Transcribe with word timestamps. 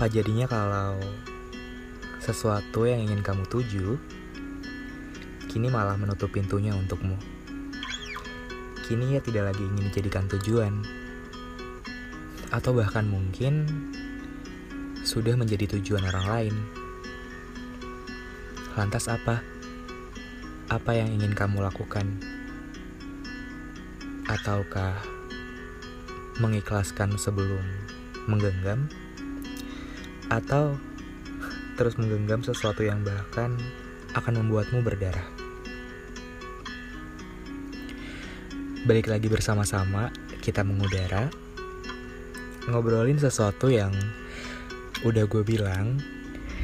Apa 0.00 0.08
jadinya 0.08 0.48
kalau 0.48 0.96
sesuatu 2.24 2.88
yang 2.88 3.04
ingin 3.04 3.20
kamu 3.20 3.44
tuju 3.52 4.00
kini 5.44 5.68
malah 5.68 5.92
menutup 6.00 6.32
pintunya 6.32 6.72
untukmu? 6.72 7.20
Kini 8.88 9.12
ia 9.12 9.20
tidak 9.20 9.52
lagi 9.52 9.60
ingin 9.60 9.92
dijadikan 9.92 10.24
tujuan, 10.24 10.80
atau 12.48 12.72
bahkan 12.72 13.04
mungkin 13.12 13.68
sudah 15.04 15.36
menjadi 15.36 15.76
tujuan 15.76 16.08
orang 16.08 16.26
lain. 16.32 16.54
Lantas 18.80 19.04
apa? 19.04 19.44
Apa 20.72 20.96
yang 20.96 21.12
ingin 21.12 21.36
kamu 21.36 21.60
lakukan? 21.60 22.08
Ataukah 24.32 24.96
mengikhlaskan 26.40 27.20
sebelum 27.20 27.68
menggenggam? 28.24 28.88
Atau 30.30 30.78
terus 31.74 31.98
menggenggam 31.98 32.46
sesuatu 32.46 32.86
yang 32.86 33.02
bahkan 33.02 33.58
akan 34.14 34.46
membuatmu 34.46 34.78
berdarah? 34.78 35.26
Balik 38.86 39.10
lagi 39.10 39.26
bersama-sama, 39.26 40.14
kita 40.38 40.62
mengudara, 40.62 41.28
ngobrolin 42.70 43.18
sesuatu 43.18 43.68
yang 43.68 43.90
udah 45.02 45.26
gue 45.26 45.42
bilang 45.42 45.98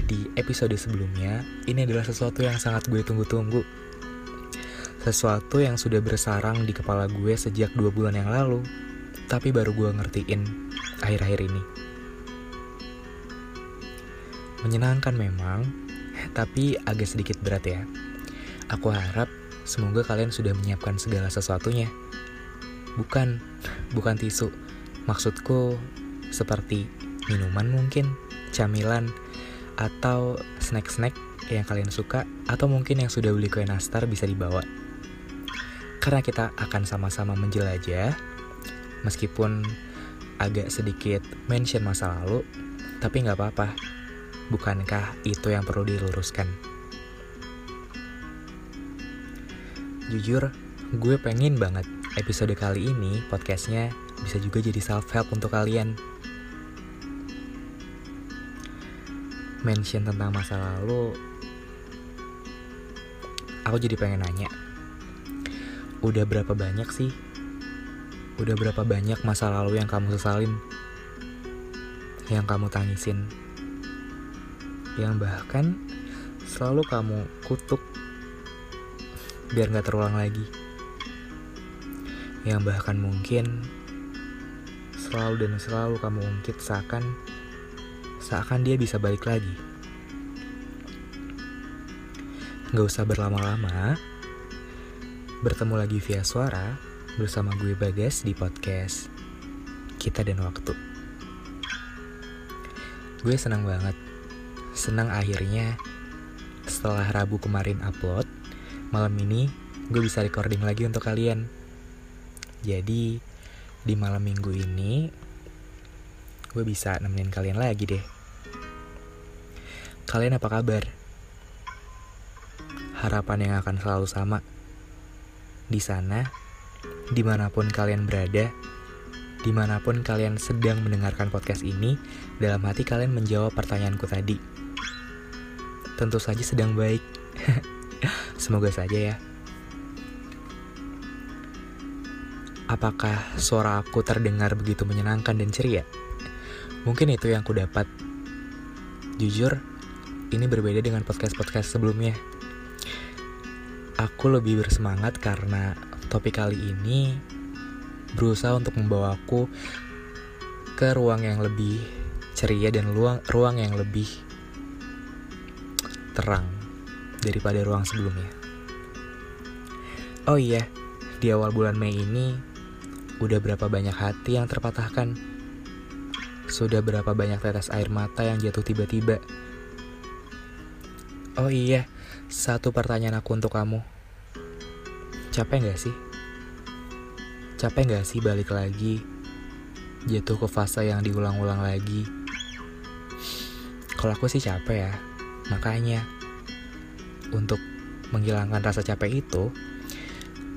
di 0.07 0.31
episode 0.39 0.73
sebelumnya, 0.79 1.43
ini 1.67 1.83
adalah 1.83 2.07
sesuatu 2.07 2.47
yang 2.47 2.57
sangat 2.63 2.87
gue 2.87 3.03
tunggu-tunggu. 3.03 3.67
Sesuatu 5.03 5.59
yang 5.59 5.75
sudah 5.75 5.99
bersarang 5.99 6.63
di 6.63 6.71
kepala 6.71 7.11
gue 7.11 7.35
sejak 7.35 7.75
dua 7.75 7.91
bulan 7.91 8.15
yang 8.15 8.31
lalu, 8.31 8.63
tapi 9.27 9.51
baru 9.51 9.75
gue 9.75 9.91
ngertiin 9.91 10.41
akhir-akhir 11.03 11.41
ini. 11.51 11.86
Menyenangkan 14.65 15.13
memang, 15.13 15.67
tapi 16.33 16.81
agak 16.89 17.09
sedikit 17.09 17.37
berat 17.45 17.65
ya. 17.67 17.83
Aku 18.73 18.89
harap 18.89 19.29
semoga 19.69 20.07
kalian 20.07 20.33
sudah 20.33 20.57
menyiapkan 20.57 20.97
segala 20.97 21.29
sesuatunya. 21.29 21.91
Bukan, 22.97 23.43
bukan 23.93 24.17
tisu. 24.17 24.49
Maksudku 25.05 25.77
seperti 26.33 26.89
minuman 27.29 27.69
mungkin, 27.69 28.17
camilan, 28.51 29.13
atau 29.77 30.41
snack-snack 30.59 31.13
yang 31.53 31.63
kalian 31.69 31.93
suka, 31.93 32.25
atau 32.49 32.67
mungkin 32.67 33.05
yang 33.05 33.13
sudah 33.13 33.31
beli 33.31 33.53
kue 33.53 33.63
nastar 33.63 34.09
bisa 34.09 34.25
dibawa. 34.25 34.65
Karena 36.01 36.23
kita 36.25 36.55
akan 36.57 36.83
sama-sama 36.89 37.37
menjelajah, 37.37 38.17
meskipun 39.05 39.63
agak 40.41 40.73
sedikit 40.73 41.23
mention 41.47 41.85
masa 41.85 42.19
lalu, 42.23 42.43
tapi 42.99 43.23
nggak 43.23 43.37
apa-apa. 43.39 43.77
Bukankah 44.53 45.19
itu 45.27 45.51
yang 45.51 45.67
perlu 45.67 45.83
diluruskan? 45.83 46.47
Jujur, 50.13 50.55
gue 50.95 51.17
pengen 51.19 51.59
banget 51.59 51.87
episode 52.15 52.55
kali 52.55 52.89
ini 52.89 53.21
podcastnya 53.27 53.91
bisa 54.23 54.39
juga 54.39 54.63
jadi 54.63 54.79
self-help 54.79 55.35
untuk 55.35 55.51
kalian. 55.51 55.99
mention 59.67 60.07
tentang 60.07 60.31
masa 60.31 60.55
lalu, 60.63 61.11
aku 63.67 63.83
jadi 63.83 63.99
pengen 63.99 64.23
nanya, 64.23 64.47
udah 66.07 66.23
berapa 66.23 66.55
banyak 66.55 66.87
sih? 66.95 67.11
Udah 68.39 68.55
berapa 68.55 68.87
banyak 68.87 69.27
masa 69.27 69.51
lalu 69.51 69.83
yang 69.83 69.91
kamu 69.91 70.15
sesalin? 70.15 70.55
Yang 72.31 72.47
kamu 72.47 72.67
tangisin? 72.71 73.27
Yang 74.97 75.15
bahkan 75.29 75.77
selalu 76.49 76.83
kamu 76.89 77.19
kutuk 77.45 77.81
biar 79.53 79.69
gak 79.69 79.93
terulang 79.93 80.17
lagi? 80.17 80.45
Yang 82.49 82.61
bahkan 82.65 82.97
mungkin 82.97 83.61
selalu 84.97 85.47
dan 85.47 85.61
selalu 85.61 86.01
kamu 86.01 86.21
ungkit 86.25 86.57
seakan 86.59 87.05
seakan 88.27 88.67
dia 88.67 88.75
bisa 88.75 88.99
balik 88.99 89.23
lagi. 89.23 89.55
Gak 92.75 92.83
usah 92.83 93.07
berlama-lama, 93.07 93.95
bertemu 95.47 95.75
lagi 95.79 96.03
via 96.03 96.27
suara 96.27 96.75
bersama 97.15 97.55
gue 97.55 97.79
Bagas 97.79 98.27
di 98.27 98.35
podcast 98.35 99.07
Kita 100.03 100.27
dan 100.27 100.43
Waktu. 100.43 100.75
Gue 103.23 103.37
senang 103.39 103.63
banget, 103.63 103.95
senang 104.77 105.09
akhirnya 105.09 105.81
setelah 106.69 107.09
Rabu 107.09 107.41
kemarin 107.41 107.81
upload, 107.81 108.29
malam 108.93 109.17
ini 109.17 109.49
gue 109.89 110.05
bisa 110.05 110.21
recording 110.21 110.61
lagi 110.61 110.85
untuk 110.85 111.01
kalian. 111.01 111.49
Jadi, 112.61 113.17
di 113.87 113.95
malam 113.97 114.21
minggu 114.21 114.53
ini, 114.53 115.09
gue 116.53 116.65
bisa 116.67 117.01
nemenin 117.01 117.33
kalian 117.33 117.57
lagi 117.57 117.89
deh. 117.89 118.05
Kalian 120.05 120.37
apa 120.37 120.49
kabar? 120.53 120.85
Harapan 123.01 123.39
yang 123.49 123.55
akan 123.65 123.77
selalu 123.81 124.07
sama. 124.11 124.39
Di 125.73 125.81
sana, 125.81 126.29
di 127.15 127.23
mana 127.25 127.49
pun 127.49 127.71
kalian 127.71 128.05
berada, 128.05 128.53
di 129.41 129.51
mana 129.55 129.79
pun 129.81 130.03
kalian 130.03 130.37
sedang 130.37 130.83
mendengarkan 130.83 131.31
podcast 131.31 131.63
ini, 131.63 131.95
dalam 132.43 132.61
hati 132.67 132.83
kalian 132.83 133.15
menjawab 133.15 133.55
pertanyaanku 133.55 134.05
tadi. 134.11 134.66
Tentu 135.97 136.21
saja 136.21 136.45
sedang 136.45 136.77
baik. 136.77 137.01
Semoga 138.43 138.69
saja 138.69 139.13
ya. 139.13 139.17
Apakah 142.69 143.17
suara 143.41 143.81
aku 143.81 144.05
terdengar 144.05 144.53
begitu 144.59 144.85
menyenangkan 144.85 145.39
dan 145.41 145.49
ceria? 145.49 145.89
Mungkin 146.85 147.11
itu 147.11 147.33
yang 147.33 147.41
ku 147.43 147.57
dapat. 147.57 147.89
Jujur, 149.17 149.57
ini 150.29 150.45
berbeda 150.45 150.85
dengan 150.85 151.01
podcast-podcast 151.01 151.73
sebelumnya. 151.73 152.13
Aku 153.97 154.29
lebih 154.29 154.61
bersemangat 154.61 155.17
karena 155.17 155.73
topik 156.13 156.37
kali 156.37 156.77
ini 156.77 157.17
berusaha 158.13 158.53
untuk 158.53 158.77
membawa 158.77 159.17
aku 159.17 159.49
ke 160.77 160.93
ruang 160.93 161.25
yang 161.25 161.41
lebih 161.41 161.81
ceria 162.37 162.69
dan 162.69 162.93
ruang 162.93 163.25
ruang 163.33 163.57
yang 163.57 163.73
lebih 163.73 164.26
terang 166.17 166.49
daripada 167.21 167.61
ruang 167.61 167.85
sebelumnya. 167.85 168.33
Oh 170.25 170.41
iya, 170.41 170.65
di 171.21 171.29
awal 171.29 171.53
bulan 171.53 171.77
Mei 171.77 171.93
ini 171.93 172.33
udah 173.21 173.37
berapa 173.37 173.69
banyak 173.69 173.93
hati 173.93 174.41
yang 174.41 174.49
terpatahkan? 174.49 175.13
Sudah 176.49 176.81
berapa 176.81 177.13
banyak 177.13 177.37
tetes 177.45 177.69
air 177.69 177.93
mata 177.93 178.25
yang 178.25 178.41
jatuh 178.41 178.65
tiba-tiba? 178.65 179.21
Oh 181.37 181.53
iya, 181.53 181.85
satu 182.33 182.73
pertanyaan 182.73 183.21
aku 183.21 183.37
untuk 183.37 183.53
kamu. 183.53 183.85
Capek 185.37 185.69
gak 185.69 185.77
sih? 185.77 185.93
Capek 187.61 187.93
gak 187.93 188.09
sih 188.09 188.25
balik 188.25 188.57
lagi? 188.57 189.05
Jatuh 190.09 190.41
ke 190.41 190.49
fase 190.49 190.89
yang 190.89 191.05
diulang-ulang 191.05 191.61
lagi? 191.61 192.09
Kalau 194.01 194.17
aku 194.17 194.33
sih 194.33 194.41
capek 194.41 194.89
ya. 194.89 194.93
Makanya, 195.53 196.16
untuk 197.35 197.59
menghilangkan 198.15 198.63
rasa 198.63 198.87
capek 198.87 199.23
itu, 199.23 199.51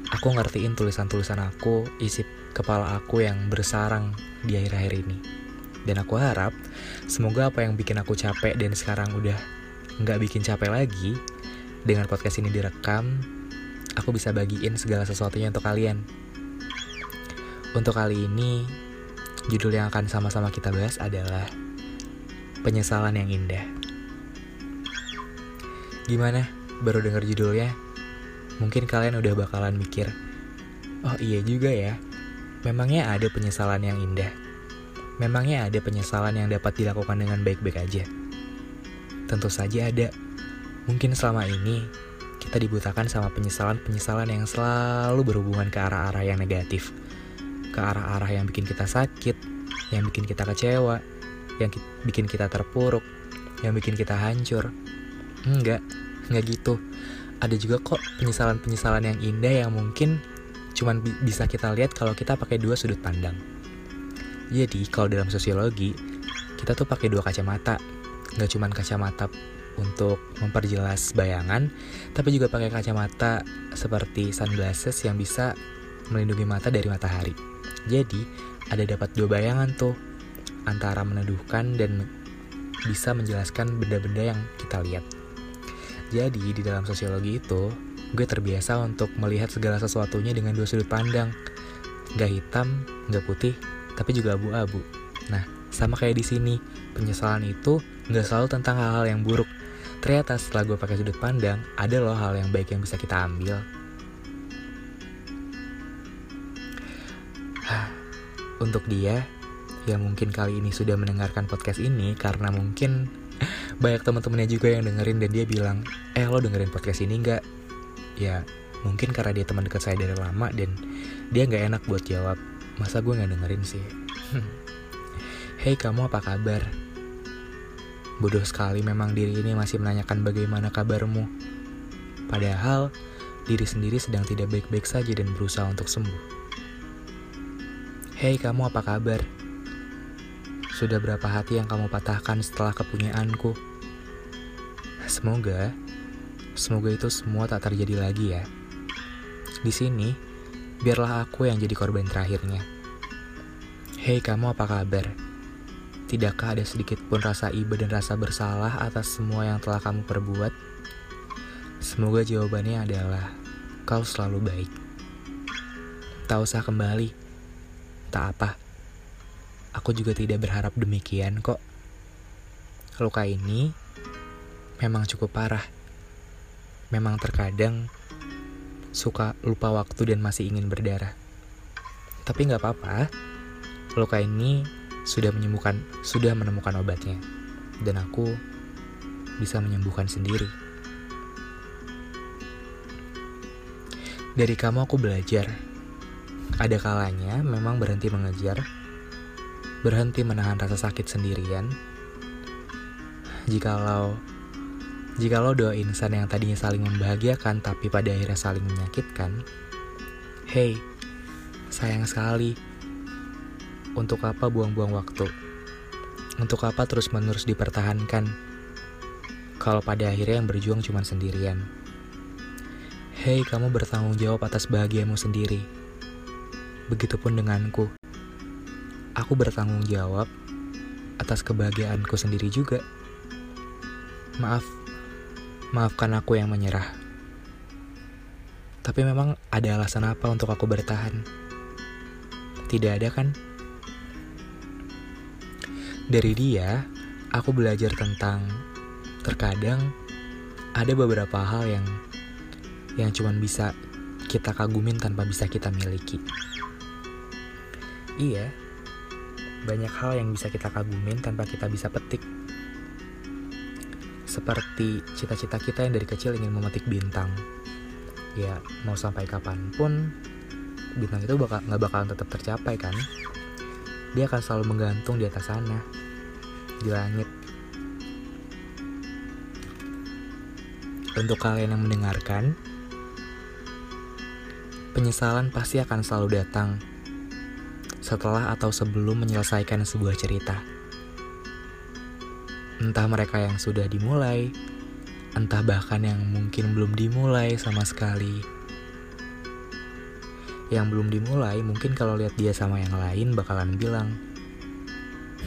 aku 0.09 0.27
ngertiin 0.33 0.73
tulisan-tulisan 0.77 1.41
aku, 1.41 1.85
isi 2.01 2.25
kepala 2.53 2.97
aku 2.97 3.25
yang 3.25 3.49
bersarang 3.49 4.13
di 4.45 4.57
akhir-akhir 4.57 4.93
ini. 5.05 5.17
Dan 5.85 6.01
aku 6.01 6.19
harap, 6.19 6.53
semoga 7.09 7.49
apa 7.49 7.65
yang 7.65 7.73
bikin 7.73 7.97
aku 7.97 8.13
capek 8.13 8.53
dan 8.59 8.75
sekarang 8.77 9.09
udah 9.15 9.37
nggak 10.01 10.19
bikin 10.21 10.45
capek 10.45 10.69
lagi, 10.69 11.17
dengan 11.87 12.05
podcast 12.11 12.43
ini 12.43 12.51
direkam, 12.51 13.23
aku 13.95 14.11
bisa 14.11 14.35
bagiin 14.35 14.75
segala 14.75 15.07
sesuatunya 15.07 15.49
untuk 15.49 15.63
kalian. 15.63 16.03
Untuk 17.71 17.95
kali 17.95 18.27
ini, 18.27 18.65
judul 19.47 19.77
yang 19.77 19.87
akan 19.87 20.09
sama-sama 20.09 20.51
kita 20.51 20.73
bahas 20.73 20.99
adalah 20.99 21.47
Penyesalan 22.59 23.15
yang 23.15 23.31
Indah. 23.31 23.63
Gimana? 26.11 26.58
Baru 26.79 27.03
denger 27.03 27.27
judulnya? 27.27 27.75
Mungkin 28.59 28.87
kalian 28.87 29.19
udah 29.19 29.35
bakalan 29.39 29.79
mikir, 29.79 30.11
oh 31.07 31.15
iya 31.19 31.39
juga 31.39 31.71
ya, 31.71 31.95
memangnya 32.67 33.07
ada 33.07 33.31
penyesalan 33.31 33.83
yang 33.83 33.95
indah. 33.99 34.31
Memangnya 35.19 35.67
ada 35.67 35.79
penyesalan 35.79 36.35
yang 36.35 36.47
dapat 36.47 36.75
dilakukan 36.79 37.19
dengan 37.19 37.39
baik-baik 37.43 37.79
aja. 37.79 38.03
Tentu 39.27 39.51
saja 39.51 39.91
ada. 39.91 40.11
Mungkin 40.87 41.15
selama 41.15 41.43
ini 41.47 41.83
kita 42.39 42.59
dibutakan 42.59 43.11
sama 43.11 43.27
penyesalan-penyesalan 43.35 44.31
yang 44.31 44.47
selalu 44.47 45.21
berhubungan 45.27 45.67
ke 45.67 45.79
arah-arah 45.79 46.23
yang 46.23 46.39
negatif. 46.39 46.95
Ke 47.75 47.79
arah-arah 47.83 48.31
yang 48.31 48.47
bikin 48.47 48.63
kita 48.63 48.87
sakit, 48.87 49.35
yang 49.91 50.07
bikin 50.07 50.23
kita 50.23 50.47
kecewa, 50.47 51.03
yang 51.59 51.69
ki 51.69 51.79
bikin 52.07 52.25
kita 52.25 52.47
terpuruk, 52.47 53.03
yang 53.61 53.75
bikin 53.75 53.93
kita 53.95 54.15
hancur. 54.15 54.71
Enggak, 55.43 55.83
enggak 56.29 56.45
gitu. 56.55 56.77
Ada 57.39 57.55
juga 57.55 57.79
kok 57.79 57.99
penyesalan-penyesalan 58.19 59.03
yang 59.03 59.17
indah 59.19 59.53
yang 59.65 59.71
mungkin 59.71 60.19
cuman 60.75 61.03
bi 61.03 61.11
bisa 61.27 61.43
kita 61.43 61.75
lihat 61.75 61.91
kalau 61.91 62.15
kita 62.15 62.39
pakai 62.39 62.55
dua 62.55 62.77
sudut 62.79 62.99
pandang. 63.03 63.35
Jadi, 64.49 64.81
kalau 64.89 65.11
dalam 65.11 65.29
sosiologi, 65.29 65.93
kita 66.57 66.73
tuh 66.73 66.87
pakai 66.89 67.11
dua 67.11 67.21
kacamata. 67.21 67.77
Nggak 68.33 68.49
cuman 68.57 68.71
kacamata 68.73 69.25
untuk 69.77 70.19
memperjelas 70.41 71.13
bayangan, 71.15 71.69
tapi 72.11 72.35
juga 72.35 72.51
pakai 72.51 72.73
kacamata 72.73 73.45
seperti 73.77 74.33
sunglasses 74.35 74.97
yang 75.05 75.15
bisa 75.15 75.53
melindungi 76.09 76.43
mata 76.43 76.73
dari 76.73 76.89
matahari. 76.89 77.33
Jadi, 77.87 78.21
ada 78.73 78.83
dapat 78.85 79.13
dua 79.15 79.39
bayangan 79.39 79.69
tuh 79.77 79.93
antara 80.65 81.05
meneduhkan 81.05 81.77
dan 81.77 82.05
bisa 82.85 83.13
menjelaskan 83.13 83.77
benda-benda 83.77 84.33
yang 84.35 84.39
kita 84.57 84.81
lihat. 84.83 85.18
Jadi, 86.09 86.53
di 86.53 86.61
dalam 86.65 86.83
sosiologi 86.85 87.37
itu, 87.37 87.69
gue 88.17 88.25
terbiasa 88.25 88.81
untuk 88.81 89.13
melihat 89.17 89.53
segala 89.53 89.77
sesuatunya 89.77 90.33
dengan 90.33 90.57
dua 90.57 90.65
sudut 90.65 90.89
pandang. 90.89 91.29
Gak 92.17 92.29
hitam, 92.29 92.81
gak 93.13 93.23
putih, 93.29 93.53
tapi 93.93 94.17
juga 94.17 94.33
abu-abu. 94.33 94.81
Nah, 95.29 95.45
sama 95.69 95.93
kayak 95.93 96.17
di 96.17 96.25
sini, 96.25 96.55
penyesalan 96.97 97.45
itu 97.45 97.77
gak 98.09 98.25
selalu 98.25 98.49
tentang 98.49 98.81
hal-hal 98.81 99.05
yang 99.05 99.21
buruk, 99.21 99.45
ternyata 100.01 100.41
setelah 100.41 100.73
gue 100.73 100.77
pakai 100.81 100.97
sudut 100.97 101.17
pandang 101.21 101.61
ada 101.77 102.01
loh 102.01 102.17
hal 102.17 102.33
yang 102.33 102.49
baik 102.49 102.71
yang 102.73 102.81
bisa 102.81 102.95
kita 102.95 103.19
ambil 103.19 103.61
untuk 108.59 108.83
dia 108.85 109.23
yang 109.87 110.03
mungkin 110.05 110.29
kali 110.29 110.59
ini 110.59 110.69
sudah 110.69 110.93
mendengarkan 110.99 111.47
podcast 111.49 111.81
ini 111.81 112.13
karena 112.13 112.53
mungkin 112.53 113.09
banyak 113.79 114.03
teman-temannya 114.03 114.47
juga 114.51 114.67
yang 114.75 114.83
dengerin 114.83 115.23
dan 115.23 115.31
dia 115.31 115.45
bilang 115.47 115.77
eh 116.15 116.27
lo 116.27 116.43
dengerin 116.43 116.71
podcast 116.71 116.99
ini 117.03 117.19
nggak 117.23 117.41
ya 118.19 118.43
mungkin 118.83 119.11
karena 119.15 119.31
dia 119.31 119.45
teman 119.47 119.63
dekat 119.63 119.83
saya 119.83 119.95
dari 119.95 120.15
lama 120.15 120.51
dan 120.51 120.71
dia 121.31 121.47
nggak 121.47 121.63
enak 121.71 121.81
buat 121.87 122.03
jawab 122.03 122.35
masa 122.75 122.99
gue 122.99 123.15
nggak 123.15 123.31
dengerin 123.35 123.63
sih 123.63 123.83
Hey 125.59 125.75
kamu 125.75 126.07
apa 126.07 126.23
kabar? 126.23 126.63
Bodoh 128.23 128.47
sekali 128.47 128.79
memang 128.79 129.11
diri 129.11 129.43
ini 129.43 129.51
masih 129.51 129.75
menanyakan 129.83 130.23
bagaimana 130.23 130.71
kabarmu. 130.71 131.27
Padahal, 132.31 132.95
diri 133.43 133.67
sendiri 133.67 133.99
sedang 133.99 134.23
tidak 134.23 134.55
baik-baik 134.55 134.87
saja 134.87 135.11
dan 135.11 135.27
berusaha 135.35 135.67
untuk 135.67 135.91
sembuh. 135.91 136.21
Hei 138.23 138.39
kamu 138.39 138.71
apa 138.71 138.79
kabar? 138.87 139.19
Sudah 140.79 140.95
berapa 141.03 141.27
hati 141.27 141.59
yang 141.59 141.67
kamu 141.67 141.91
patahkan 141.91 142.39
setelah 142.39 142.71
kepunyaanku? 142.71 143.51
Semoga, 145.09 145.73
semoga 146.53 146.93
itu 146.93 147.09
semua 147.09 147.49
tak 147.49 147.65
terjadi 147.65 147.97
lagi 147.97 148.29
ya. 148.29 148.45
Di 149.65 149.73
sini, 149.73 150.13
biarlah 150.85 151.25
aku 151.25 151.49
yang 151.49 151.57
jadi 151.57 151.73
korban 151.73 152.05
terakhirnya. 152.05 152.61
Hei 153.97 154.21
kamu 154.21 154.53
apa 154.53 154.69
kabar? 154.69 155.09
Tidakkah 156.05 156.53
ada 156.53 156.61
sedikit 156.61 157.01
pun 157.09 157.25
rasa 157.25 157.49
iba 157.49 157.73
dan 157.73 157.89
rasa 157.89 158.13
bersalah 158.21 158.85
atas 158.85 159.17
semua 159.17 159.49
yang 159.49 159.57
telah 159.57 159.81
kamu 159.81 160.05
perbuat? 160.05 160.53
Semoga 161.81 162.21
jawabannya 162.21 162.85
adalah 162.85 163.33
kau 163.89 164.05
selalu 164.05 164.45
baik. 164.45 164.71
Tak 166.29 166.37
usah 166.37 166.61
kembali. 166.61 167.09
Tak 168.13 168.25
apa. 168.37 168.61
Aku 169.73 169.89
juga 169.89 170.13
tidak 170.13 170.45
berharap 170.45 170.77
demikian 170.77 171.41
kok. 171.41 171.57
Luka 173.01 173.25
ini 173.25 173.88
memang 174.79 175.03
cukup 175.05 175.35
parah. 175.35 175.63
Memang 176.89 177.19
terkadang 177.19 177.91
suka 178.89 179.37
lupa 179.45 179.69
waktu 179.69 180.15
dan 180.15 180.23
masih 180.23 180.49
ingin 180.49 180.71
berdarah. 180.71 181.13
Tapi 182.25 182.49
nggak 182.49 182.63
apa-apa. 182.63 183.11
Luka 183.99 184.17
ini 184.23 184.63
sudah 185.03 185.35
menyembuhkan, 185.35 185.81
sudah 186.05 186.31
menemukan 186.37 186.77
obatnya, 186.79 187.17
dan 187.81 187.99
aku 187.99 188.31
bisa 189.41 189.57
menyembuhkan 189.59 190.05
sendiri. 190.05 190.47
Dari 194.37 194.55
kamu 194.55 194.87
aku 194.87 194.95
belajar. 194.95 195.51
Ada 196.59 196.75
kalanya 196.75 197.39
memang 197.39 197.79
berhenti 197.79 198.11
mengejar, 198.11 198.61
berhenti 199.79 200.27
menahan 200.27 200.59
rasa 200.59 200.75
sakit 200.75 201.07
sendirian. 201.07 201.71
Jikalau 203.47 204.19
jikalau 205.19 205.51
dua 205.51 205.75
insan 205.75 206.15
yang 206.15 206.31
tadinya 206.31 206.55
saling 206.55 206.79
membahagiakan 206.79 207.59
tapi 207.59 207.91
pada 207.91 208.07
akhirnya 208.07 208.39
saling 208.39 208.63
menyakitkan, 208.63 209.43
hey, 210.47 210.79
sayang 211.67 212.07
sekali 212.07 212.55
untuk 213.99 214.23
apa 214.23 214.47
buang-buang 214.47 214.95
waktu? 214.95 215.27
Untuk 216.39 216.63
apa 216.63 216.87
terus-menerus 216.87 217.43
dipertahankan? 217.43 218.31
Kalau 219.59 219.83
pada 219.83 220.07
akhirnya 220.07 220.39
yang 220.39 220.47
berjuang 220.47 220.79
cuma 220.79 221.03
sendirian. 221.03 221.67
Hei, 223.19 223.43
kamu 223.43 223.75
bertanggung 223.75 224.15
jawab 224.15 224.47
atas 224.47 224.71
bahagiamu 224.71 225.19
sendiri. 225.19 225.59
Begitupun 226.87 227.35
denganku. 227.35 227.91
Aku 229.19 229.35
bertanggung 229.35 229.83
jawab 229.83 230.31
atas 231.19 231.43
kebahagiaanku 231.43 232.15
sendiri 232.15 232.47
juga. 232.47 232.79
Maaf, 234.39 234.63
maafkan 235.69 236.17
aku 236.17 236.33
yang 236.41 236.49
menyerah. 236.49 236.85
Tapi 238.81 239.05
memang 239.05 239.37
ada 239.53 239.77
alasan 239.77 240.01
apa 240.01 240.25
untuk 240.25 240.49
aku 240.49 240.65
bertahan? 240.65 241.21
Tidak 242.65 242.89
ada 242.89 243.09
kan? 243.13 243.29
Dari 246.09 246.33
dia, 246.33 246.89
aku 247.29 247.53
belajar 247.53 247.93
tentang 247.93 248.49
terkadang 249.21 249.77
ada 250.73 250.93
beberapa 250.97 251.37
hal 251.37 251.69
yang 251.69 251.85
yang 252.97 253.13
cuman 253.13 253.37
bisa 253.37 253.77
kita 254.25 254.57
kagumin 254.57 254.97
tanpa 254.97 255.21
bisa 255.21 255.45
kita 255.45 255.69
miliki. 255.69 256.17
Iya, 258.17 258.49
banyak 259.69 259.93
hal 260.01 260.17
yang 260.17 260.33
bisa 260.33 260.49
kita 260.49 260.73
kagumin 260.73 261.21
tanpa 261.21 261.45
kita 261.45 261.69
bisa 261.69 261.93
petik. 261.93 262.38
Seperti 264.39 265.03
cita-cita 265.19 265.59
kita 265.59 265.83
yang 265.83 265.99
dari 265.99 266.07
kecil 266.07 266.31
ingin 266.39 266.55
memetik 266.55 266.87
bintang. 266.87 267.27
Ya, 268.39 268.63
mau 268.87 268.95
sampai 268.95 269.27
kapan 269.27 269.67
pun, 269.75 270.15
bintang 270.95 271.19
itu 271.19 271.35
bakal 271.35 271.59
nggak 271.67 271.81
bakalan 271.83 272.07
tetap 272.07 272.31
tercapai 272.31 272.79
kan? 272.79 272.95
dia 274.13 274.25
akan 274.25 274.41
selalu 274.41 274.63
menggantung 274.73 275.21
di 275.21 275.25
atas 275.29 275.49
sana, 275.49 275.77
di 276.81 276.89
langit. 276.89 277.29
Untuk 281.13 281.37
kalian 281.37 281.75
yang 281.75 281.83
mendengarkan, 281.83 282.55
penyesalan 284.95 285.51
pasti 285.51 285.77
akan 285.83 286.01
selalu 286.01 286.41
datang 286.41 286.79
setelah 287.99 288.55
atau 288.55 288.73
sebelum 288.73 289.21
menyelesaikan 289.21 289.85
sebuah 289.85 290.15
cerita. 290.17 290.78
Entah 292.79 293.05
mereka 293.11 293.43
yang 293.43 293.59
sudah 293.59 293.85
dimulai, 293.91 294.49
entah 295.35 295.61
bahkan 295.61 295.99
yang 296.03 296.19
mungkin 296.31 296.73
belum 296.73 296.95
dimulai 296.95 297.59
sama 297.59 297.83
sekali 297.83 298.59
yang 300.69 300.93
belum 300.93 301.09
dimulai 301.09 301.65
mungkin 301.65 301.97
kalau 301.97 302.13
lihat 302.13 302.37
dia 302.37 302.53
sama 302.53 302.77
yang 302.77 302.93
lain 302.93 303.33
bakalan 303.33 303.73
bilang, 303.73 304.13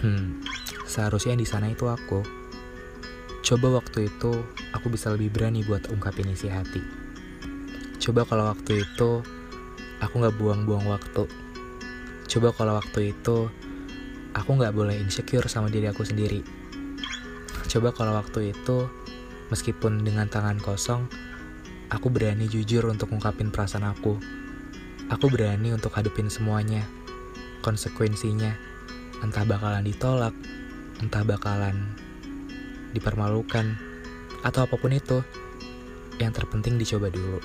hmm, 0.03 0.43
seharusnya 0.87 1.39
di 1.39 1.47
sana 1.47 1.71
itu 1.71 1.87
aku. 1.87 2.27
Coba 3.43 3.83
waktu 3.83 4.07
itu 4.11 4.33
aku 4.75 4.87
bisa 4.91 5.11
lebih 5.15 5.35
berani 5.35 5.63
buat 5.67 5.91
ungkapin 5.91 6.31
isi 6.31 6.51
hati. 6.51 6.83
Coba 8.03 8.27
kalau 8.27 8.51
waktu 8.51 8.83
itu 8.83 9.23
aku 10.03 10.15
nggak 10.19 10.35
buang-buang 10.39 10.91
waktu. 10.91 11.27
Coba 12.27 12.51
kalau 12.55 12.79
waktu 12.79 13.15
itu 13.15 13.47
aku 14.35 14.51
nggak 14.59 14.75
boleh 14.75 14.99
insecure 14.99 15.47
sama 15.47 15.71
diri 15.71 15.87
aku 15.87 16.03
sendiri. 16.03 16.43
Coba 17.69 17.95
kalau 17.95 18.19
waktu 18.19 18.55
itu 18.55 18.89
meskipun 19.49 20.05
dengan 20.07 20.29
tangan 20.29 20.61
kosong, 20.61 21.09
aku 21.89 22.09
berani 22.09 22.49
jujur 22.49 22.89
untuk 22.89 23.13
ungkapin 23.13 23.53
perasaan 23.53 23.89
aku 23.89 24.17
Aku 25.13 25.29
berani 25.29 25.77
untuk 25.77 25.93
hadapin 25.93 26.33
semuanya, 26.33 26.89
konsekuensinya, 27.61 28.57
entah 29.21 29.45
bakalan 29.45 29.85
ditolak, 29.85 30.33
entah 31.05 31.21
bakalan 31.21 31.77
dipermalukan, 32.97 33.77
atau 34.41 34.65
apa 34.65 34.73
pun 34.81 34.97
itu. 34.97 35.21
Yang 36.17 36.41
terpenting 36.41 36.81
dicoba 36.81 37.13
dulu. 37.13 37.45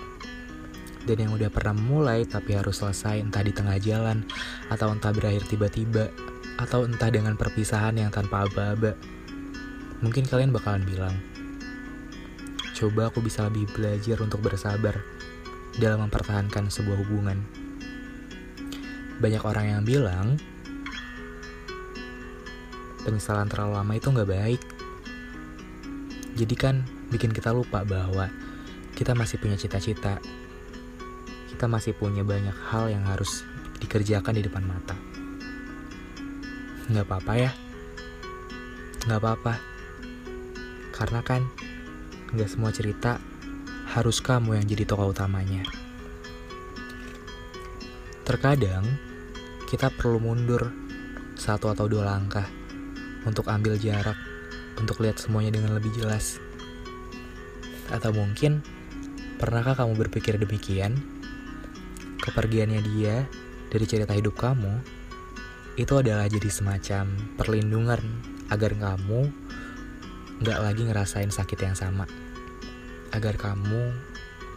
Dan 1.04 1.28
yang 1.28 1.32
udah 1.36 1.52
pernah 1.52 1.76
mulai 1.76 2.24
tapi 2.24 2.56
harus 2.56 2.80
selesai 2.80 3.20
entah 3.20 3.44
di 3.44 3.52
tengah 3.52 3.80
jalan 3.84 4.24
atau 4.72 4.88
entah 4.88 5.12
berakhir 5.12 5.44
tiba-tiba, 5.52 6.08
atau 6.56 6.88
entah 6.88 7.12
dengan 7.12 7.36
perpisahan 7.36 8.00
yang 8.00 8.16
tanpa 8.16 8.48
aba-aba. 8.48 8.96
Mungkin 9.98 10.30
kalian 10.30 10.54
bakalan 10.54 10.86
bilang, 10.86 11.18
coba 12.78 13.10
aku 13.10 13.26
bisa 13.26 13.50
lebih 13.50 13.66
belajar 13.74 14.22
untuk 14.22 14.46
bersabar 14.46 15.02
dalam 15.82 16.06
mempertahankan 16.06 16.70
sebuah 16.70 17.02
hubungan. 17.02 17.42
Banyak 19.18 19.42
orang 19.42 19.66
yang 19.74 19.82
bilang, 19.82 20.38
penyesalan 23.02 23.50
terlalu 23.50 23.74
lama 23.74 23.94
itu 23.98 24.08
nggak 24.14 24.30
baik. 24.30 24.62
Jadi 26.38 26.54
kan 26.54 26.86
bikin 27.10 27.34
kita 27.34 27.50
lupa 27.50 27.82
bahwa 27.82 28.30
kita 28.94 29.18
masih 29.18 29.42
punya 29.42 29.58
cita-cita. 29.58 30.22
Kita 31.50 31.66
masih 31.66 31.98
punya 31.98 32.22
banyak 32.22 32.54
hal 32.70 32.94
yang 32.94 33.02
harus 33.10 33.42
dikerjakan 33.82 34.38
di 34.38 34.46
depan 34.46 34.62
mata. 34.62 34.94
Nggak 36.94 37.06
apa-apa 37.10 37.34
ya. 37.34 37.52
Nggak 39.10 39.22
apa-apa. 39.26 39.77
Karena 40.98 41.22
kan 41.22 41.46
nggak 42.34 42.50
semua 42.50 42.74
cerita 42.74 43.22
harus 43.94 44.18
kamu 44.18 44.58
yang 44.58 44.66
jadi 44.66 44.84
tokoh 44.90 45.14
utamanya. 45.14 45.62
Terkadang 48.26 48.84
kita 49.70 49.94
perlu 49.94 50.18
mundur 50.18 50.74
satu 51.38 51.70
atau 51.70 51.86
dua 51.86 52.10
langkah 52.10 52.50
untuk 53.30 53.46
ambil 53.48 53.78
jarak, 53.78 54.18
untuk 54.82 55.00
lihat 55.06 55.22
semuanya 55.22 55.62
dengan 55.62 55.78
lebih 55.78 55.94
jelas. 55.94 56.42
Atau 57.94 58.12
mungkin 58.12 58.66
pernahkah 59.38 59.86
kamu 59.86 59.96
berpikir 59.96 60.36
demikian? 60.42 60.98
Kepergiannya 62.20 62.82
dia 62.84 63.24
dari 63.72 63.86
cerita 63.88 64.12
hidup 64.12 64.36
kamu 64.36 64.98
itu 65.78 65.94
adalah 65.94 66.26
jadi 66.26 66.50
semacam 66.50 67.06
perlindungan 67.38 68.02
agar 68.50 68.74
kamu 68.76 69.30
nggak 70.38 70.60
lagi 70.62 70.82
ngerasain 70.86 71.30
sakit 71.34 71.60
yang 71.60 71.74
sama. 71.74 72.06
Agar 73.14 73.40
kamu 73.40 73.94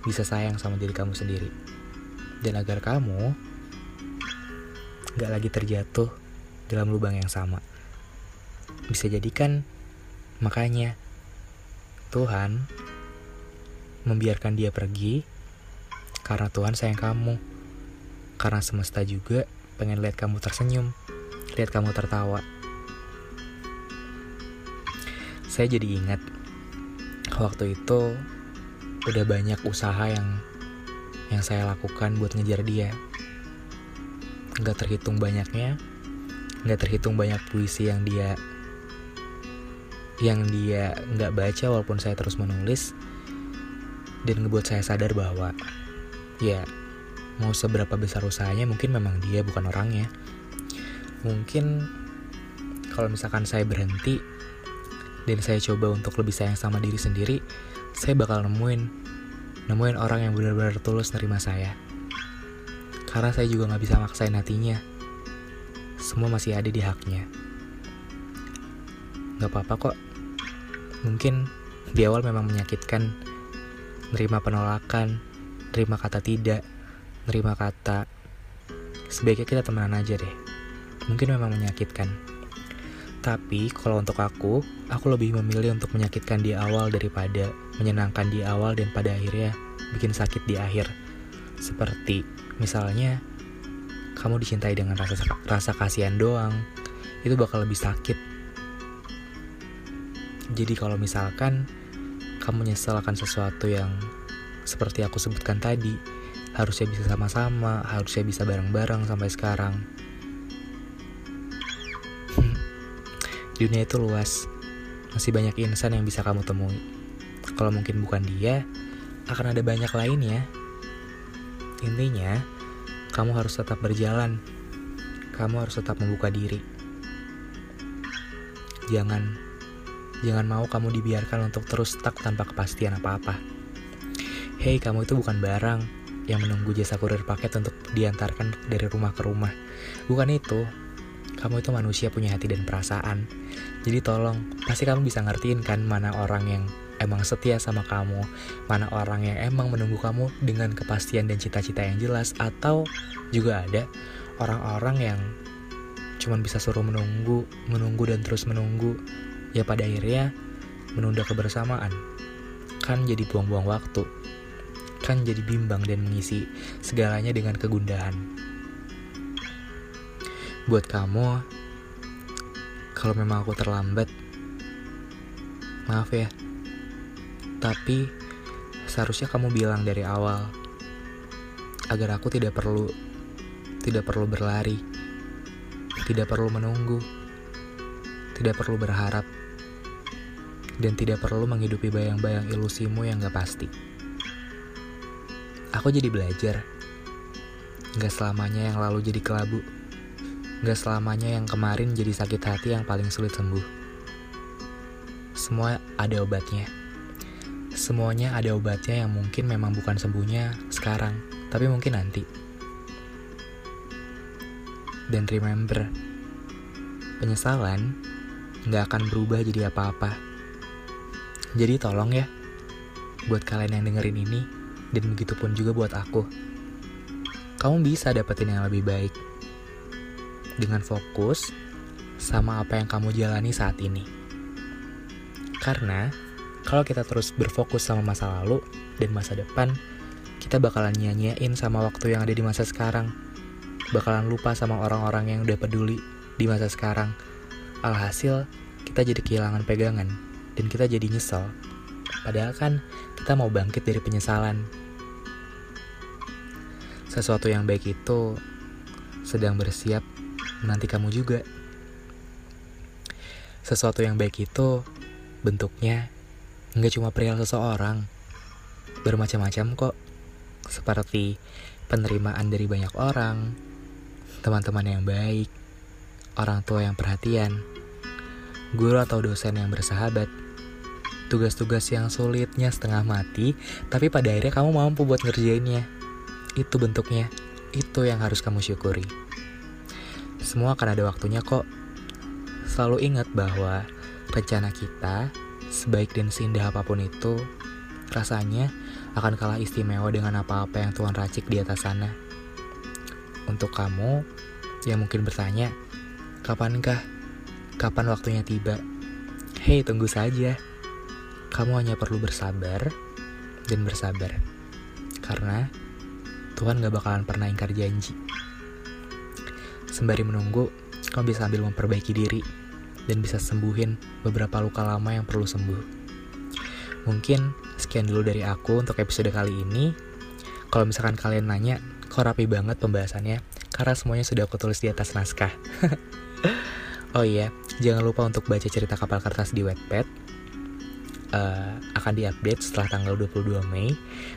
bisa 0.04 0.24
sayang 0.24 0.60
sama 0.60 0.76
diri 0.76 0.92
kamu 0.92 1.16
sendiri. 1.16 1.50
Dan 2.40 2.56
agar 2.60 2.84
kamu 2.84 3.32
nggak 5.16 5.30
lagi 5.30 5.48
terjatuh 5.48 6.12
dalam 6.68 6.92
lubang 6.92 7.16
yang 7.16 7.28
sama. 7.28 7.64
Bisa 8.88 9.08
jadi 9.08 9.30
kan 9.32 9.64
makanya 10.40 10.96
Tuhan 12.12 12.64
membiarkan 14.08 14.56
dia 14.56 14.72
pergi 14.72 15.24
karena 16.24 16.52
Tuhan 16.52 16.76
sayang 16.76 17.00
kamu. 17.00 17.34
Karena 18.40 18.64
semesta 18.64 19.04
juga 19.04 19.44
pengen 19.80 20.04
lihat 20.04 20.16
kamu 20.20 20.44
tersenyum 20.44 20.92
lihat 21.56 21.72
kamu 21.72 21.96
tertawa 21.96 22.44
saya 25.50 25.66
jadi 25.66 25.98
ingat 25.98 26.22
waktu 27.34 27.74
itu 27.74 28.14
udah 29.10 29.24
banyak 29.26 29.58
usaha 29.66 30.06
yang 30.06 30.38
yang 31.34 31.42
saya 31.42 31.66
lakukan 31.66 32.14
buat 32.22 32.38
ngejar 32.38 32.62
dia. 32.62 32.94
Nggak 34.62 34.86
terhitung 34.86 35.18
banyaknya, 35.18 35.74
nggak 36.62 36.86
terhitung 36.86 37.18
banyak 37.18 37.42
puisi 37.50 37.90
yang 37.90 38.06
dia 38.06 38.38
yang 40.22 40.46
dia 40.46 40.94
nggak 41.18 41.34
baca 41.34 41.66
walaupun 41.66 41.98
saya 41.98 42.14
terus 42.14 42.38
menulis 42.38 42.92
dan 44.28 44.44
ngebuat 44.44 44.68
saya 44.68 44.84
sadar 44.84 45.16
bahwa 45.16 45.56
ya 46.44 46.62
mau 47.40 47.56
seberapa 47.56 47.96
besar 47.96 48.20
usahanya 48.20 48.68
mungkin 48.68 48.92
memang 48.92 49.16
dia 49.24 49.40
bukan 49.40 49.72
orangnya 49.72 50.12
mungkin 51.24 51.88
kalau 52.92 53.08
misalkan 53.08 53.48
saya 53.48 53.64
berhenti 53.64 54.20
dan 55.28 55.38
saya 55.44 55.60
coba 55.60 55.92
untuk 55.92 56.16
lebih 56.20 56.32
sayang 56.32 56.56
sama 56.56 56.80
diri 56.80 56.96
sendiri, 56.96 57.36
saya 57.92 58.16
bakal 58.16 58.44
nemuin 58.46 59.10
nemuin 59.70 59.96
orang 60.00 60.26
yang 60.26 60.32
benar-benar 60.34 60.80
tulus 60.82 61.14
nerima 61.14 61.38
saya. 61.38 61.76
Karena 63.10 63.30
saya 63.34 63.46
juga 63.50 63.70
nggak 63.70 63.82
bisa 63.82 63.98
maksain 63.98 64.34
hatinya. 64.34 64.78
Semua 65.98 66.30
masih 66.30 66.54
ada 66.58 66.70
di 66.70 66.80
haknya. 66.82 67.26
Gak 69.38 69.50
apa-apa 69.50 69.90
kok. 69.90 69.96
Mungkin 71.06 71.46
di 71.90 72.02
awal 72.06 72.22
memang 72.22 72.46
menyakitkan. 72.50 73.10
Nerima 74.10 74.42
penolakan, 74.42 75.22
nerima 75.70 75.94
kata 75.98 76.18
tidak, 76.18 76.66
nerima 77.30 77.54
kata 77.54 78.10
sebaiknya 79.10 79.46
kita 79.46 79.62
temenan 79.66 79.98
aja 79.98 80.14
deh. 80.18 80.34
Mungkin 81.10 81.34
memang 81.34 81.50
menyakitkan. 81.50 82.29
Tapi 83.20 83.68
kalau 83.68 84.00
untuk 84.00 84.16
aku, 84.16 84.64
aku 84.88 85.06
lebih 85.12 85.36
memilih 85.36 85.76
untuk 85.76 85.92
menyakitkan 85.92 86.40
di 86.40 86.56
awal 86.56 86.88
daripada 86.88 87.52
menyenangkan 87.76 88.32
di 88.32 88.40
awal 88.40 88.72
dan 88.72 88.88
pada 88.96 89.12
akhirnya 89.12 89.52
bikin 89.92 90.16
sakit 90.16 90.40
di 90.48 90.56
akhir. 90.56 90.88
Seperti 91.60 92.24
misalnya 92.56 93.20
kamu 94.16 94.40
dicintai 94.40 94.72
dengan 94.72 94.96
rasa 94.96 95.20
rasa 95.44 95.76
kasihan 95.76 96.16
doang, 96.16 96.56
itu 97.20 97.36
bakal 97.36 97.60
lebih 97.60 97.76
sakit. 97.76 98.16
Jadi 100.56 100.72
kalau 100.72 100.96
misalkan 100.96 101.68
kamu 102.40 102.72
nyesel 102.72 102.96
akan 102.96 103.14
sesuatu 103.14 103.68
yang 103.68 103.92
seperti 104.64 105.04
aku 105.04 105.20
sebutkan 105.20 105.60
tadi, 105.60 105.92
harusnya 106.56 106.88
bisa 106.88 107.04
sama-sama, 107.04 107.84
harusnya 107.84 108.24
bisa 108.24 108.48
bareng-bareng 108.48 109.04
sampai 109.04 109.28
sekarang 109.28 109.76
Dunia 113.60 113.84
itu 113.84 114.00
luas, 114.00 114.48
masih 115.12 115.36
banyak 115.36 115.52
insan 115.60 115.92
yang 115.92 116.08
bisa 116.08 116.24
kamu 116.24 116.40
temui. 116.48 116.80
Kalau 117.60 117.68
mungkin 117.68 118.00
bukan 118.00 118.24
dia, 118.24 118.64
akan 119.28 119.52
ada 119.52 119.60
banyak 119.60 119.92
lainnya. 119.92 120.48
Intinya, 121.84 122.40
kamu 123.12 123.36
harus 123.36 123.60
tetap 123.60 123.76
berjalan. 123.84 124.40
Kamu 125.36 125.60
harus 125.60 125.76
tetap 125.76 126.00
membuka 126.00 126.32
diri. 126.32 126.64
Jangan 128.88 129.36
jangan 130.24 130.48
mau 130.48 130.64
kamu 130.64 130.96
dibiarkan 130.96 131.52
untuk 131.52 131.68
terus 131.68 132.00
stuck 132.00 132.16
tanpa 132.24 132.48
kepastian 132.48 132.96
apa-apa. 132.96 133.36
Hei, 134.56 134.80
kamu 134.80 135.04
itu 135.04 135.20
bukan 135.20 135.36
barang 135.36 135.80
yang 136.28 136.40
menunggu 136.40 136.72
jasa 136.72 136.96
kurir 136.96 137.28
paket 137.28 137.60
untuk 137.60 137.76
diantarkan 137.92 138.72
dari 138.72 138.88
rumah 138.88 139.12
ke 139.12 139.20
rumah. 139.24 139.52
Bukan 140.08 140.28
itu, 140.32 140.64
kamu 141.38 141.62
itu 141.62 141.70
manusia 141.70 142.08
punya 142.10 142.34
hati 142.34 142.50
dan 142.50 142.66
perasaan. 142.66 143.28
Jadi 143.86 143.98
tolong, 144.02 144.38
pasti 144.66 144.88
kamu 144.88 145.06
bisa 145.06 145.22
ngertiin 145.22 145.62
kan 145.62 145.84
mana 145.84 146.10
orang 146.16 146.44
yang 146.48 146.64
emang 147.00 147.24
setia 147.24 147.56
sama 147.56 147.80
kamu, 147.88 148.20
mana 148.68 148.86
orang 148.92 149.24
yang 149.24 149.38
emang 149.40 149.72
menunggu 149.72 149.96
kamu 149.96 150.28
dengan 150.44 150.74
kepastian 150.76 151.26
dan 151.30 151.40
cita-cita 151.40 151.80
yang 151.80 151.96
jelas, 151.96 152.36
atau 152.36 152.84
juga 153.32 153.64
ada 153.64 153.88
orang-orang 154.36 154.96
yang 155.00 155.20
cuman 156.20 156.44
bisa 156.44 156.60
suruh 156.60 156.84
menunggu, 156.84 157.48
menunggu 157.72 158.04
dan 158.04 158.20
terus 158.20 158.44
menunggu, 158.44 159.00
ya 159.56 159.64
pada 159.64 159.88
akhirnya 159.88 160.28
menunda 160.92 161.24
kebersamaan. 161.24 161.90
Kan 162.84 163.08
jadi 163.08 163.24
buang-buang 163.32 163.64
waktu, 163.64 164.04
kan 165.00 165.24
jadi 165.24 165.40
bimbang 165.40 165.80
dan 165.88 166.04
mengisi 166.04 166.44
segalanya 166.84 167.32
dengan 167.32 167.56
kegundahan. 167.56 168.12
Buat 170.70 170.86
kamu, 170.86 171.42
kalau 172.94 173.14
memang 173.18 173.42
aku 173.42 173.58
terlambat, 173.58 174.06
maaf 175.90 176.06
ya. 176.14 176.30
Tapi 177.58 178.06
seharusnya 178.86 179.26
kamu 179.26 179.50
bilang 179.50 179.82
dari 179.82 180.06
awal 180.06 180.46
agar 181.90 182.14
aku 182.14 182.30
tidak 182.30 182.54
perlu 182.54 182.86
tidak 183.82 184.06
perlu 184.06 184.30
berlari, 184.30 184.78
tidak 186.06 186.30
perlu 186.30 186.46
menunggu, 186.54 187.02
tidak 188.38 188.54
perlu 188.54 188.78
berharap, 188.78 189.26
dan 190.78 190.94
tidak 190.94 191.18
perlu 191.18 191.50
menghidupi 191.50 191.90
bayang-bayang 191.90 192.46
ilusimu 192.46 193.10
yang 193.10 193.18
gak 193.18 193.34
pasti. 193.34 193.66
Aku 195.74 195.90
jadi 195.90 196.06
belajar, 196.06 196.62
gak 197.98 198.14
selamanya 198.14 198.70
yang 198.70 198.78
lalu 198.78 199.02
jadi 199.02 199.18
kelabu. 199.18 199.79
Gak 200.60 200.76
selamanya 200.76 201.40
yang 201.40 201.48
kemarin 201.48 201.96
jadi 201.96 202.12
sakit 202.12 202.44
hati 202.44 202.76
yang 202.76 202.84
paling 202.84 203.08
sulit 203.08 203.32
sembuh. 203.32 203.64
Semua 205.32 205.80
ada 205.96 206.20
obatnya. 206.20 206.68
Semuanya 207.72 208.36
ada 208.36 208.52
obatnya 208.52 209.08
yang 209.08 209.16
mungkin 209.16 209.48
memang 209.48 209.72
bukan 209.72 209.96
sembuhnya 209.96 210.52
sekarang, 210.68 211.16
tapi 211.48 211.64
mungkin 211.64 211.96
nanti. 211.96 212.28
Dan 215.08 215.24
remember, 215.32 215.88
penyesalan 217.24 217.96
gak 218.68 218.92
akan 218.92 219.08
berubah 219.08 219.40
jadi 219.40 219.72
apa-apa. 219.72 220.12
Jadi 221.56 221.80
tolong 221.80 222.12
ya, 222.12 222.28
buat 223.32 223.48
kalian 223.48 223.80
yang 223.80 223.96
dengerin 223.96 224.28
ini, 224.28 224.44
dan 224.92 225.08
begitu 225.16 225.32
pun 225.40 225.56
juga 225.56 225.72
buat 225.72 225.96
aku. 225.96 226.28
Kamu 227.56 227.80
bisa 227.80 228.12
dapetin 228.12 228.52
yang 228.52 228.68
lebih 228.68 228.84
baik 228.84 229.29
dengan 230.60 230.84
fokus 230.84 231.48
sama 232.20 232.60
apa 232.60 232.76
yang 232.76 232.84
kamu 232.84 233.16
jalani 233.16 233.48
saat 233.50 233.80
ini. 233.80 234.04
Karena 235.60 236.12
kalau 236.68 236.84
kita 236.84 237.02
terus 237.08 237.32
berfokus 237.32 237.88
sama 237.88 238.12
masa 238.12 238.28
lalu 238.40 238.60
dan 239.00 239.10
masa 239.16 239.32
depan, 239.32 239.72
kita 240.40 240.60
bakalan 240.60 240.92
nyanyain 240.96 241.56
sama 241.56 241.80
waktu 241.88 242.12
yang 242.12 242.24
ada 242.24 242.36
di 242.36 242.44
masa 242.44 242.68
sekarang. 242.68 243.08
Bakalan 243.90 244.28
lupa 244.28 244.52
sama 244.52 244.78
orang-orang 244.84 245.32
yang 245.32 245.40
udah 245.48 245.56
peduli 245.56 245.96
di 246.36 246.44
masa 246.44 246.68
sekarang. 246.68 247.10
Alhasil, 247.80 248.44
kita 248.84 249.02
jadi 249.02 249.20
kehilangan 249.24 249.64
pegangan 249.64 250.08
dan 250.56 250.66
kita 250.68 250.84
jadi 250.84 251.06
nyesel. 251.08 251.48
Padahal 252.20 252.52
kan 252.52 252.84
kita 253.16 253.32
mau 253.36 253.48
bangkit 253.48 253.80
dari 253.80 254.00
penyesalan. 254.00 254.60
Sesuatu 257.08 257.48
yang 257.48 257.64
baik 257.64 257.90
itu 257.90 258.36
sedang 259.24 259.56
bersiap 259.56 260.04
menanti 260.60 260.86
kamu 260.88 261.08
juga. 261.12 261.40
Sesuatu 263.64 264.00
yang 264.04 264.16
baik 264.16 264.44
itu 264.44 264.84
bentuknya 265.40 266.12
nggak 266.76 266.92
cuma 266.96 267.10
perihal 267.10 267.40
seseorang, 267.40 268.06
bermacam-macam 269.02 269.66
kok. 269.74 269.94
Seperti 270.70 271.40
penerimaan 271.90 272.46
dari 272.46 272.70
banyak 272.70 272.94
orang, 272.94 273.56
teman-teman 274.40 274.86
yang 274.86 275.02
baik, 275.02 275.50
orang 276.38 276.62
tua 276.62 276.86
yang 276.86 276.94
perhatian, 276.94 277.58
guru 278.78 279.02
atau 279.02 279.18
dosen 279.18 279.58
yang 279.58 279.66
bersahabat, 279.72 280.30
tugas-tugas 281.26 281.90
yang 281.90 282.06
sulitnya 282.06 282.70
setengah 282.70 283.02
mati, 283.02 283.58
tapi 283.90 284.06
pada 284.10 284.30
akhirnya 284.30 284.54
kamu 284.54 284.70
mampu 284.70 285.02
buat 285.02 285.22
ngerjainnya. 285.26 285.82
Itu 286.54 286.78
bentuknya, 286.78 287.30
itu 287.74 288.06
yang 288.06 288.22
harus 288.22 288.42
kamu 288.42 288.62
syukuri. 288.62 289.29
Semua 290.50 290.74
akan 290.74 290.98
ada 290.98 291.06
waktunya 291.06 291.38
kok. 291.46 291.62
Selalu 292.66 293.06
ingat 293.06 293.30
bahwa 293.30 293.86
rencana 294.34 294.74
kita, 294.74 295.30
sebaik 295.70 296.10
dan 296.10 296.26
seindah 296.26 296.74
apa 296.74 296.82
pun 296.82 296.98
itu, 296.98 297.38
rasanya 298.10 298.66
akan 299.14 299.38
kalah 299.38 299.62
istimewa 299.62 300.10
dengan 300.10 300.42
apa-apa 300.42 300.82
yang 300.82 300.90
Tuhan 300.90 301.14
racik 301.14 301.46
di 301.46 301.62
atas 301.62 301.86
sana. 301.86 302.10
Untuk 303.46 303.70
kamu 303.70 304.26
yang 304.90 305.06
mungkin 305.06 305.22
bertanya, 305.22 305.70
kapankah? 306.42 306.98
Kapan 307.78 308.10
waktunya 308.10 308.42
tiba? 308.42 308.74
Hei, 309.62 309.86
tunggu 309.86 310.10
saja. 310.10 310.58
Kamu 311.54 311.78
hanya 311.78 311.94
perlu 311.94 312.18
bersabar 312.18 312.90
dan 313.70 313.86
bersabar. 313.86 314.34
Karena 315.22 315.70
Tuhan 316.58 316.82
gak 316.82 316.90
bakalan 316.90 317.22
pernah 317.22 317.46
ingkar 317.46 317.70
janji. 317.70 318.29
Sembari 319.90 320.22
menunggu, 320.22 320.70
kamu 321.10 321.34
bisa 321.34 321.50
ambil 321.50 321.66
memperbaiki 321.66 322.14
diri 322.14 322.40
dan 323.10 323.18
bisa 323.18 323.42
sembuhin 323.42 324.22
beberapa 324.22 324.62
luka 324.62 324.86
lama 324.86 325.10
yang 325.10 325.26
perlu 325.26 325.42
sembuh. 325.42 325.82
Mungkin 327.10 327.50
sekian 327.74 328.06
dulu 328.06 328.22
dari 328.22 328.46
aku 328.46 328.78
untuk 328.78 329.02
episode 329.02 329.34
kali 329.34 329.50
ini. 329.50 329.90
Kalau 330.70 330.86
misalkan 330.86 331.18
kalian 331.18 331.50
nanya, 331.50 331.82
kok 332.06 332.22
rapi 332.22 332.46
banget 332.46 332.78
pembahasannya? 332.78 333.42
Karena 333.74 333.94
semuanya 333.98 334.22
sudah 334.22 334.46
aku 334.46 334.60
tulis 334.60 334.78
di 334.78 334.86
atas 334.86 335.18
naskah. 335.18 335.50
oh 337.18 337.26
iya, 337.26 337.50
jangan 337.82 338.06
lupa 338.06 338.22
untuk 338.22 338.46
baca 338.46 338.68
cerita 338.70 338.94
kapal 338.94 339.18
kertas 339.18 339.50
di 339.50 339.66
Wattpad. 339.66 340.06
Uh, 341.30 341.78
akan 341.94 342.12
diupdate 342.14 342.62
setelah 342.62 342.90
tanggal 342.90 343.14
22 343.18 343.58
Mei. 343.70 343.90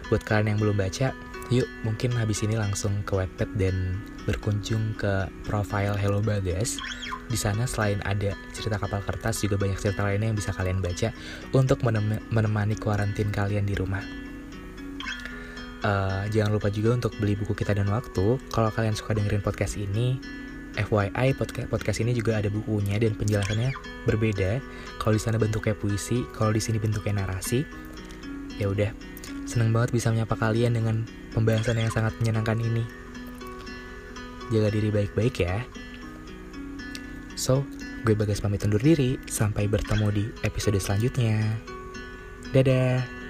Buat 0.09 0.25
kalian 0.25 0.57
yang 0.57 0.59
belum 0.61 0.77
baca, 0.81 1.13
yuk 1.53 1.69
mungkin 1.85 2.09
habis 2.17 2.41
ini 2.41 2.57
langsung 2.57 3.05
ke 3.05 3.13
Wattpad 3.13 3.53
dan 3.61 4.01
berkunjung 4.25 4.97
ke 4.97 5.29
profile 5.45 5.93
Hello 5.93 6.17
Bagas 6.17 6.81
di 7.29 7.37
sana 7.37 7.69
selain 7.69 8.01
ada 8.09 8.33
cerita 8.49 8.81
kapal 8.81 9.05
kertas 9.05 9.45
juga 9.45 9.61
banyak 9.61 9.77
cerita 9.77 10.01
lainnya 10.01 10.33
yang 10.33 10.37
bisa 10.37 10.49
kalian 10.49 10.81
baca 10.81 11.13
untuk 11.53 11.85
menem 11.85 12.17
menemani 12.33 12.73
kuarantin 12.77 13.29
kalian 13.29 13.69
di 13.69 13.77
rumah. 13.77 14.01
Uh, 15.83 16.23
jangan 16.31 16.55
lupa 16.55 16.71
juga 16.71 16.95
untuk 16.95 17.11
beli 17.19 17.35
buku 17.35 17.53
kita 17.53 17.75
dan 17.75 17.91
waktu. 17.91 18.39
Kalau 18.49 18.69
kalian 18.71 18.95
suka 18.95 19.13
dengerin 19.13 19.43
podcast 19.43 19.75
ini, 19.75 20.15
FYI 20.79 21.35
podcast 21.35 21.67
podcast 21.67 21.99
ini 21.99 22.15
juga 22.15 22.39
ada 22.39 22.47
bukunya 22.47 22.95
dan 22.97 23.13
penjelasannya 23.19 23.75
berbeda. 24.07 24.63
Kalau 24.97 25.13
di 25.13 25.21
sana 25.21 25.35
bentuknya 25.35 25.75
puisi, 25.75 26.23
kalau 26.31 26.55
di 26.55 26.63
sini 26.63 26.79
bentuknya 26.79 27.23
narasi. 27.23 27.67
Ya 28.61 28.69
udah, 28.69 28.93
seneng 29.43 29.73
banget 29.75 29.91
bisa 29.91 30.13
menyapa 30.13 30.37
kalian 30.39 30.77
dengan 30.77 31.03
pembahasan 31.33 31.81
yang 31.81 31.91
sangat 31.91 32.13
menyenangkan 32.21 32.61
ini. 32.61 32.85
Jaga 34.53 34.69
diri 34.69 34.89
baik-baik 34.93 35.35
ya. 35.41 35.65
So, 37.33 37.65
gue 38.05 38.13
Bagas 38.13 38.39
pamit 38.39 38.63
undur 38.63 38.79
diri. 38.79 39.17
Sampai 39.25 39.65
bertemu 39.65 40.07
di 40.13 40.23
episode 40.45 40.77
selanjutnya. 40.77 41.41
Dadah. 42.53 43.22